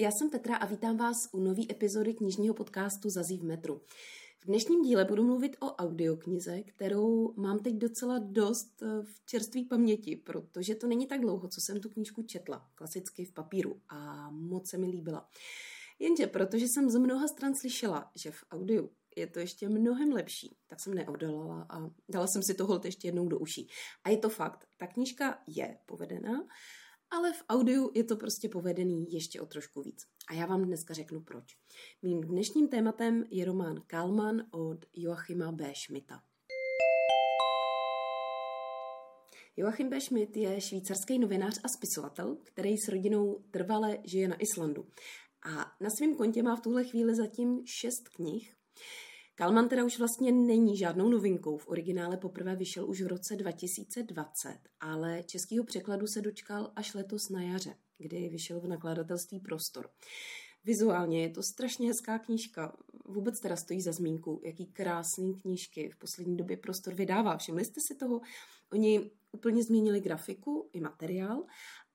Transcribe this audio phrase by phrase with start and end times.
[0.00, 3.80] Já jsem Petra a vítám vás u nové epizody knižního podcastu Zazí v metru.
[4.38, 9.60] V dnešním díle budu mluvit o audioknize, kterou mám teď docela dost eh, v čerstvé
[9.68, 14.30] paměti, protože to není tak dlouho, co jsem tu knížku četla, klasicky v papíru a
[14.30, 15.28] moc se mi líbila.
[15.98, 20.56] Jenže protože jsem z mnoha stran slyšela, že v audiu je to ještě mnohem lepší,
[20.66, 23.68] tak jsem neodolala a dala jsem si to ještě jednou do uší.
[24.04, 26.46] A je to fakt, ta knížka je povedená,
[27.10, 30.06] ale v audiu je to prostě povedený ještě o trošku víc.
[30.28, 31.56] A já vám dneska řeknu proč.
[32.02, 35.72] Mým dnešním tématem je román Kalman od Joachima B.
[35.84, 36.22] Schmidta.
[39.56, 40.00] Joachim B.
[40.00, 44.86] Schmidt je švýcarský novinář a spisovatel, který s rodinou trvale žije na Islandu.
[45.42, 48.54] A na svém kontě má v tuhle chvíli zatím šest knih,
[49.40, 51.56] Kalman teda už vlastně není žádnou novinkou.
[51.56, 57.28] V originále poprvé vyšel už v roce 2020, ale českýho překladu se dočkal až letos
[57.28, 59.90] na jaře, kdy vyšel v nakladatelství Prostor.
[60.64, 62.76] Vizuálně je to strašně hezká knížka.
[63.04, 67.36] Vůbec teda stojí za zmínku, jaký krásný knížky v poslední době Prostor vydává.
[67.36, 68.20] Všimli jste si toho?
[68.72, 71.44] Oni úplně změnili grafiku i materiál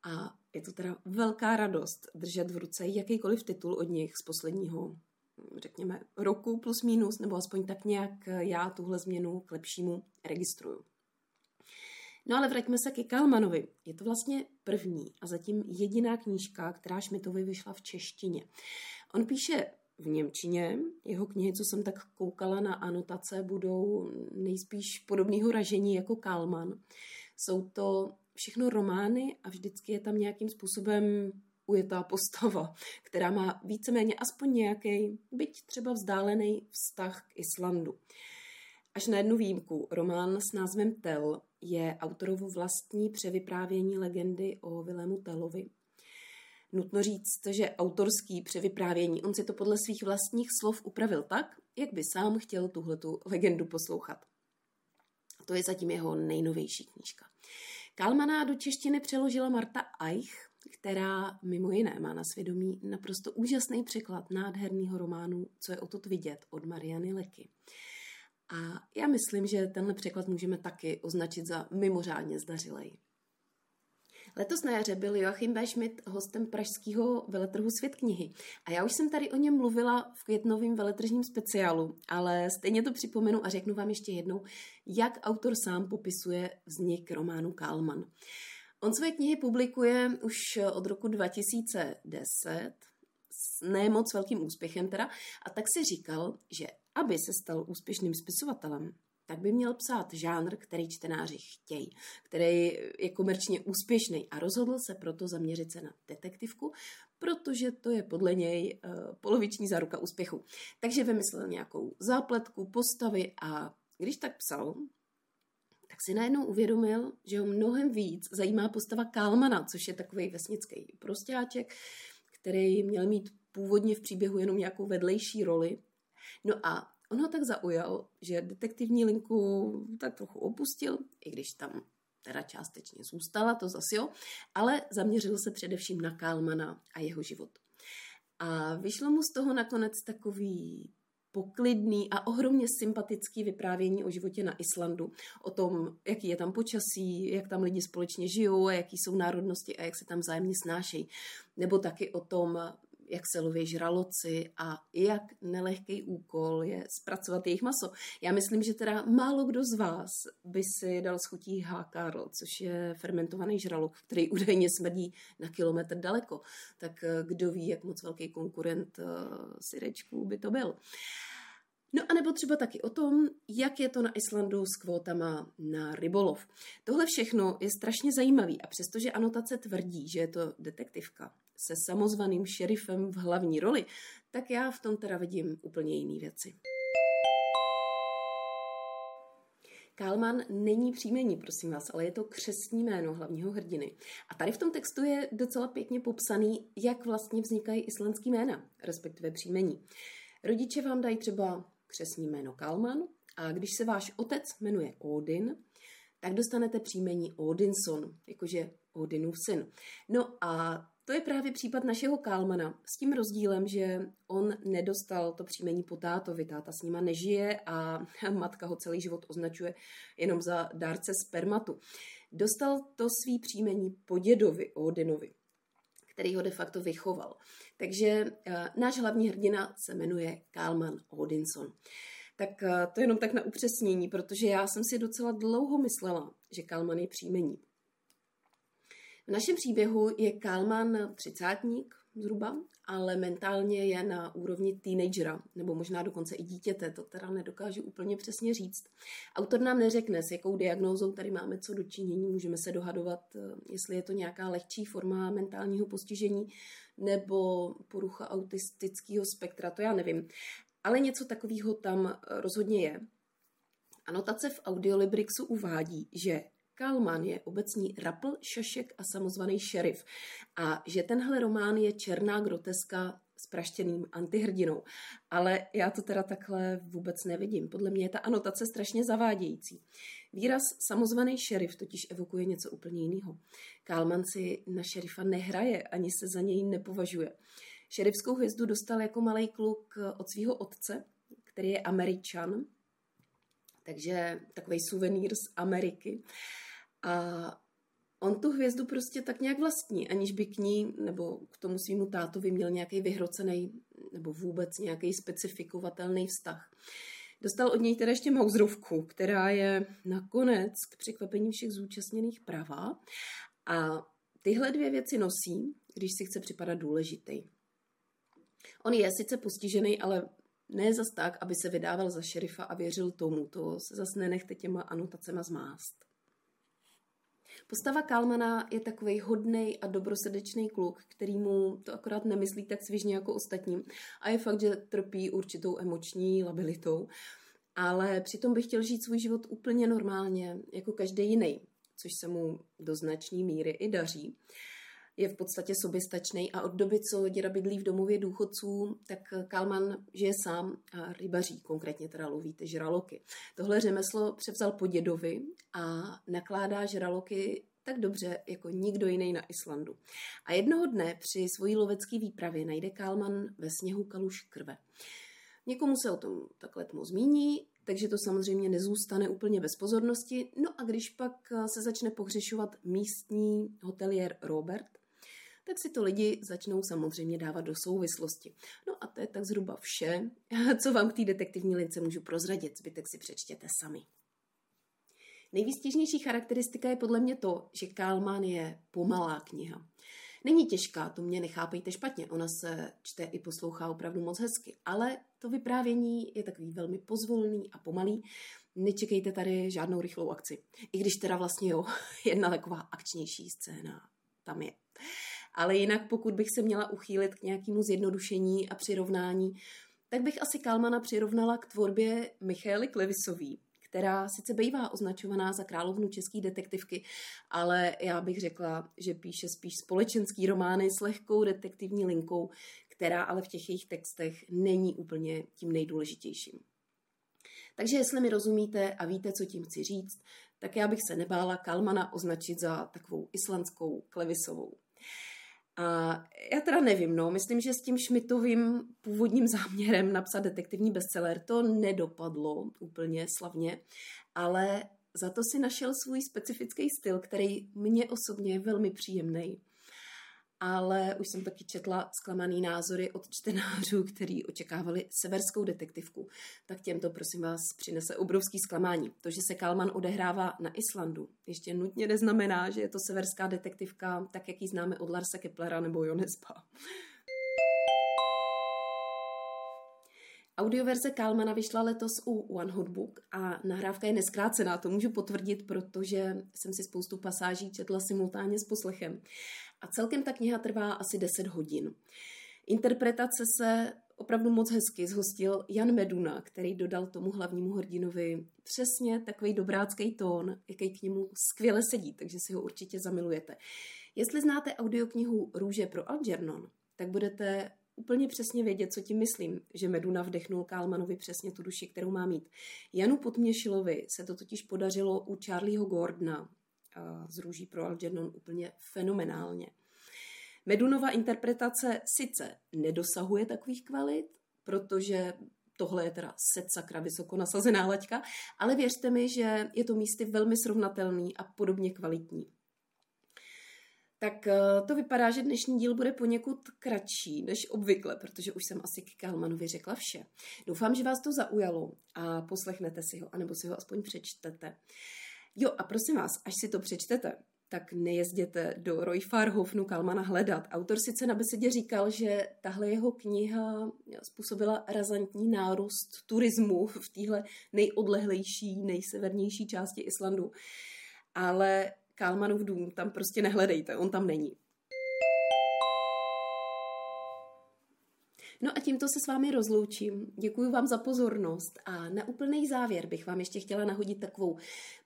[0.04, 4.96] a je to teda velká radost držet v ruce jakýkoliv titul od nich z posledního
[5.58, 10.82] řekněme, roku plus minus, nebo aspoň tak nějak já tuhle změnu k lepšímu registruju.
[12.26, 13.68] No ale vraťme se ke Kalmanovi.
[13.86, 18.46] Je to vlastně první a zatím jediná knížka, která Šmitovi vyšla v češtině.
[19.14, 20.80] On píše v Němčině.
[21.06, 26.80] Jeho knihy, co jsem tak koukala na anotace, budou nejspíš podobného ražení jako Kalman.
[27.38, 31.32] Jsou to všechno romány a vždycky je tam nějakým způsobem
[31.68, 38.00] ujetá postava, která má víceméně aspoň nějaký, byť třeba vzdálený vztah k Islandu.
[38.94, 45.18] Až na jednu výjimku, román s názvem Tel je autorovu vlastní převyprávění legendy o Vilému
[45.18, 45.70] Telovi.
[46.72, 51.46] Nutno říct, že autorský převyprávění, on si to podle svých vlastních slov upravil tak,
[51.76, 54.26] jak by sám chtěl tuhletu legendu poslouchat.
[55.46, 57.26] To je zatím jeho nejnovější knížka.
[57.96, 60.50] Kalmaná do češtiny přeložila Marta Eich,
[60.86, 66.00] která mimo jiné má na svědomí naprosto úžasný překlad nádherného románu Co je o to
[66.10, 67.50] vidět od Mariany Leky.
[68.50, 68.56] A
[68.96, 72.98] já myslím, že tenhle překlad můžeme taky označit za mimořádně zdařilej.
[74.38, 75.68] Letos na jaře byl Joachim B.
[75.68, 78.34] Schmidt hostem pražského veletrhu Svět knihy.
[78.66, 82.94] A já už jsem tady o něm mluvila v květnovém veletržním speciálu, ale stejně to
[82.94, 84.44] připomenu a řeknu vám ještě jednou,
[84.86, 88.06] jak autor sám popisuje vznik románu Kalman.
[88.86, 92.74] On své knihy publikuje už od roku 2010,
[93.32, 95.10] s ne moc velkým úspěchem teda,
[95.46, 98.94] a tak si říkal, že aby se stal úspěšným spisovatelem,
[99.26, 101.90] tak by měl psát žánr, který čtenáři chtějí,
[102.24, 106.72] který je komerčně úspěšný a rozhodl se proto zaměřit se na detektivku,
[107.20, 110.44] protože to je podle něj uh, poloviční záruka úspěchu.
[110.80, 114.76] Takže vymyslel nějakou zápletku, postavy a když tak psal,
[115.88, 120.98] tak si najednou uvědomil, že ho mnohem víc zajímá postava Kálmana, což je takový vesnický
[121.00, 121.74] prostáček,
[122.40, 125.78] který měl mít původně v příběhu jenom nějakou vedlejší roli.
[126.44, 131.86] No a on ho tak zaujal, že detektivní linku tak trochu opustil, i když tam
[132.22, 134.10] teda částečně zůstala, to zase jo,
[134.56, 137.50] ale zaměřil se především na Kálmana a jeho život.
[138.40, 140.90] A vyšlo mu z toho nakonec takový
[141.36, 145.12] poklidný a ohromně sympatický vyprávění o životě na Islandu,
[145.44, 149.84] o tom, jaký je tam počasí, jak tam lidi společně žijou jaký jsou národnosti a
[149.84, 151.10] jak se tam vzájemně snášejí.
[151.58, 152.60] Nebo taky o tom,
[153.10, 157.92] jak se loví žraloci a jak nelehký úkol je zpracovat jejich maso.
[158.22, 160.12] Já myslím, že teda málo kdo z vás
[160.44, 166.42] by si dal schutí hákarl, což je fermentovaný žralok, který údajně smrdí na kilometr daleko.
[166.78, 169.06] Tak eh, kdo ví, jak moc velký konkurent uh,
[169.62, 170.76] syrečků by to byl.
[171.94, 175.96] No a nebo třeba taky o tom, jak je to na Islandu s kvótama na
[175.96, 176.48] rybolov.
[176.84, 182.46] Tohle všechno je strašně zajímavý a přestože anotace tvrdí, že je to detektivka se samozvaným
[182.46, 183.86] šerifem v hlavní roli,
[184.32, 186.56] tak já v tom teda vidím úplně jiné věci.
[189.96, 193.92] Kálman není příjmení, prosím vás, ale je to křesní jméno hlavního hrdiny.
[194.30, 199.32] A tady v tom textu je docela pěkně popsaný, jak vlastně vznikají islandský jména, respektive
[199.32, 199.88] příjmení.
[200.44, 203.04] Rodiče vám dají třeba křesní jméno Kalman
[203.38, 205.56] a když se váš otec jmenuje Odin,
[206.20, 209.72] tak dostanete příjmení Odinson, jakože Odinův syn.
[210.10, 215.44] No a to je právě případ našeho Kálmana s tím rozdílem, že on nedostal to
[215.44, 219.74] příjmení po tátovi, táta s nima nežije a matka ho celý život označuje
[220.18, 221.80] jenom za dárce spermatu.
[222.32, 225.34] Dostal to svý příjmení po dědovi Odinovi,
[226.14, 227.38] který ho de facto vychoval.
[227.78, 231.74] Takže uh, náš hlavní hrdina se jmenuje Kalman Odinson.
[232.38, 236.62] Tak uh, to jenom tak na upřesnění, protože já jsem si docela dlouho myslela, že
[236.62, 237.58] Kalman je příjmení.
[239.28, 242.58] V našem příběhu je Kalman třicátník zhruba,
[242.88, 248.18] ale mentálně je na úrovni teenagera, nebo možná dokonce i dítěte, to teda nedokážu úplně
[248.18, 248.84] přesně říct.
[249.36, 253.40] Autor nám neřekne, s jakou diagnózou tady máme co dočinění, můžeme se dohadovat, eh,
[253.70, 256.48] jestli je to nějaká lehčí forma mentálního postižení
[256.98, 260.28] nebo porucha autistického spektra, to já nevím.
[260.84, 263.02] Ale něco takového tam eh, rozhodně je.
[264.06, 266.44] Anotace v Audiolibrixu uvádí, že
[266.76, 270.06] Kalman je obecní rapl, šašek a samozvaný šerif.
[270.56, 274.84] A že tenhle román je černá groteska s praštěným antihrdinou.
[275.32, 277.70] Ale já to teda takhle vůbec nevidím.
[277.70, 279.82] Podle mě je ta anotace strašně zavádějící.
[280.34, 283.38] Výraz samozvaný šerif totiž evokuje něco úplně jiného.
[283.84, 287.32] Kalman si na šerifa nehraje, ani se za něj nepovažuje.
[287.90, 291.06] Šerifskou hvězdu dostal jako malý kluk od svého otce,
[291.44, 292.66] který je američan,
[293.84, 296.24] takže takový suvenýr z Ameriky.
[297.06, 297.62] A
[298.20, 302.06] on tu hvězdu prostě tak nějak vlastní, aniž by k ní nebo k tomu svýmu
[302.06, 303.82] tátovi měl nějaký vyhrocený
[304.14, 306.70] nebo vůbec nějaký specifikovatelný vztah.
[307.42, 313.00] Dostal od něj teda ještě mauzrovku, která je nakonec k překvapení všech zúčastněných pravá.
[313.66, 314.06] A
[314.42, 317.44] tyhle dvě věci nosí, když si chce připadat důležitý.
[318.86, 320.30] On je sice postižený, ale
[320.70, 323.48] ne zas tak, aby se vydával za šerifa a věřil tomu.
[323.48, 326.05] To se zase nenechte těma anotacema zmást.
[327.68, 333.16] Postava Kalmana je takový hodný a dobrosrdečný kluk, který mu to akorát nemyslí tak svižně
[333.16, 333.84] jako ostatním
[334.22, 337.08] a je fakt, že trpí určitou emoční labilitou.
[337.76, 341.62] Ale přitom by chtěl žít svůj život úplně normálně, jako každý jiný,
[341.98, 344.38] což se mu do značné míry i daří
[345.18, 350.06] je v podstatě soběstačný a od doby, co děda bydlí v domově důchodců, tak Kalman
[350.14, 353.22] žije sám a rybaří, konkrétně teda loví ty žraloky.
[353.56, 355.42] Tohle řemeslo převzal po dědovi
[355.74, 359.96] a nakládá žraloky tak dobře jako nikdo jiný na Islandu.
[360.46, 364.78] A jednoho dne při svojí lovecké výpravě najde Kalman ve sněhu kaluš krve.
[365.66, 370.52] Někomu se o tom takhle tmo zmíní, takže to samozřejmě nezůstane úplně bez pozornosti.
[370.56, 374.86] No a když pak se začne pohřešovat místní hotelier Robert,
[375.68, 378.56] tak si to lidi začnou samozřejmě dávat do souvislosti.
[378.88, 380.32] No a to je tak zhruba vše,
[380.80, 382.78] co vám k té detektivní lince můžu prozradit.
[382.78, 384.06] Zbytek si přečtěte sami.
[385.54, 389.86] Nejvýstěžnější charakteristika je podle mě to, že Kálmán je pomalá kniha.
[390.44, 395.18] Není těžká, to mě nechápejte špatně, ona se čte i poslouchá opravdu moc hezky, ale
[395.40, 398.24] to vyprávění je takový velmi pozvolný a pomalý.
[398.76, 400.64] Nečekejte tady žádnou rychlou akci.
[400.92, 401.86] I když teda vlastně jo,
[402.26, 404.10] jedna taková akčnější scéna
[404.44, 404.74] tam je.
[405.56, 409.54] Ale jinak, pokud bych se měla uchýlit k nějakému zjednodušení a přirovnání,
[410.10, 413.60] tak bych asi Kalmana přirovnala k tvorbě Michaely Klevisový,
[413.90, 417.04] která sice bývá označovaná za královnu české detektivky,
[417.50, 422.50] ale já bych řekla, že píše spíš společenský romány s lehkou detektivní linkou,
[422.88, 426.60] která ale v těch jejich textech není úplně tím nejdůležitějším.
[427.76, 430.22] Takže jestli mi rozumíte a víte, co tím chci říct,
[430.60, 434.78] tak já bych se nebála Kalmana označit za takovou islandskou Klevisovou.
[435.78, 436.14] A
[436.54, 441.64] já teda nevím, no, myslím, že s tím Šmitovým původním záměrem napsat detektivní bestseller to
[441.64, 443.82] nedopadlo úplně slavně,
[444.36, 449.62] ale za to si našel svůj specifický styl, který mně osobně je velmi příjemný
[450.66, 456.28] ale už jsem taky četla zklamaný názory od čtenářů, kteří očekávali severskou detektivku.
[456.66, 459.12] Tak těmto, prosím vás, přinese obrovský zklamání.
[459.22, 464.28] To, že se Kalman odehrává na Islandu, ještě nutně neznamená, že je to severská detektivka,
[464.32, 466.64] tak jak ji známe od Larsa Keplera nebo Jonespa.
[470.58, 475.68] Audioverze Kalmana vyšla letos u One Hot Book a nahrávka je neskrácená, to můžu potvrdit,
[475.68, 479.22] protože jsem si spoustu pasáží četla simultánně s poslechem.
[479.82, 481.96] A celkem ta kniha trvá asi 10 hodin.
[482.68, 489.54] Interpretace se opravdu moc hezky zhostil Jan Meduna, který dodal tomu hlavnímu hrdinovi přesně takový
[489.54, 493.58] dobrácký tón, jaký k němu skvěle sedí, takže si ho určitě zamilujete.
[494.16, 499.90] Jestli znáte audioknihu Růže pro Algernon, tak budete úplně přesně vědět, co tím myslím, že
[499.90, 502.50] Meduna vdechnul Kálmanovi přesně tu duši, kterou má mít.
[502.94, 506.50] Janu Potměšilovi se to totiž podařilo u Charlieho Gordona
[507.30, 509.68] z Růží pro Algernon úplně fenomenálně.
[510.66, 514.26] Medunova interpretace sice nedosahuje takových kvalit,
[514.64, 515.34] protože
[515.78, 518.22] tohle je teda set sakra vysoko nasazená laťka,
[518.60, 522.52] ale věřte mi, že je to místy velmi srovnatelný a podobně kvalitní.
[524.20, 528.82] tak eh, to vypadá, že dnešní díl bude poněkud kratší než obvykle, protože už jsem
[528.84, 530.26] asi k Kalmanovi řekla vše.
[530.68, 534.78] Doufám, že vás to zaujalo a poslechnete si ho, anebo si ho aspoň přečtete.
[535.56, 537.34] Jo, a prosím vás, až si to přečtete,
[537.70, 540.68] tak nejezděte do Royfarhofnu Kalmana hledat.
[540.72, 543.92] Autor sice na besedě říkal, že tahle jeho kniha
[544.24, 547.44] způsobila razantní nárůst turismu v téhle
[547.74, 550.52] nejodlehlejší, nejsevernější části Islandu.
[551.36, 554.58] Ale Kalmanův dům tam prostě nehledejte, on tam není.
[558.66, 560.34] No a tímto se s vámi rozloučím.
[560.38, 564.58] Děkuji vám za pozornost a na úplný závěr bych vám ještě chtěla nahodit takovou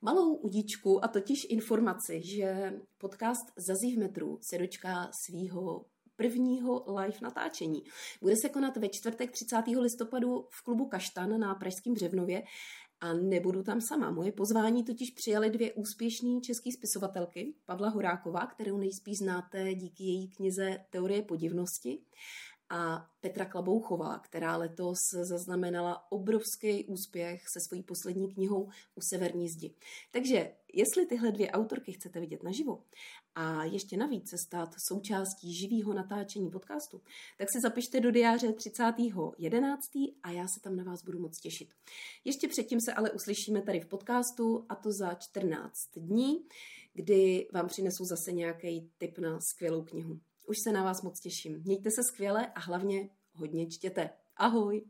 [0.02, 5.86] malou udičku a totiž informaci, že podcast Zazí v metru se dočká svýho
[6.16, 7.84] prvního live natáčení.
[8.22, 9.56] Bude se konat ve čtvrtek 30.
[9.80, 12.44] listopadu v klubu Kaštan na Pražském Břevnově
[13.02, 14.12] a nebudu tam sama.
[14.12, 20.30] Moje pozvání totiž přijali dvě úspěšné české spisovatelky, Pavla Horáková, kterou nejspíš znáte díky její
[20.30, 22.02] knize Teorie podivnosti,
[22.70, 29.76] a Petra Klabouchová, která letos zaznamenala obrovský úspěch se svojí poslední knihou U severní zdi.
[30.12, 32.84] Takže jestli tyhle dvě autorky chcete vidět naživo
[33.36, 37.02] a ještě navíc se stát součástí živého natáčení podcastu,
[37.38, 40.14] tak si zapište do diáře 30.11.
[40.24, 41.70] a já se tam na vás budu moc těšit.
[42.26, 46.46] Ještě předtím se ale uslyšíme tady v podcastu a to za 14 dní,
[46.94, 50.20] kdy vám přinesu zase nějaký tip na skvělou knihu.
[50.50, 51.62] Už se na vás moc těším.
[51.66, 54.10] Mějte se skvěle a hlavně hodně čtěte.
[54.38, 54.86] Ahoj!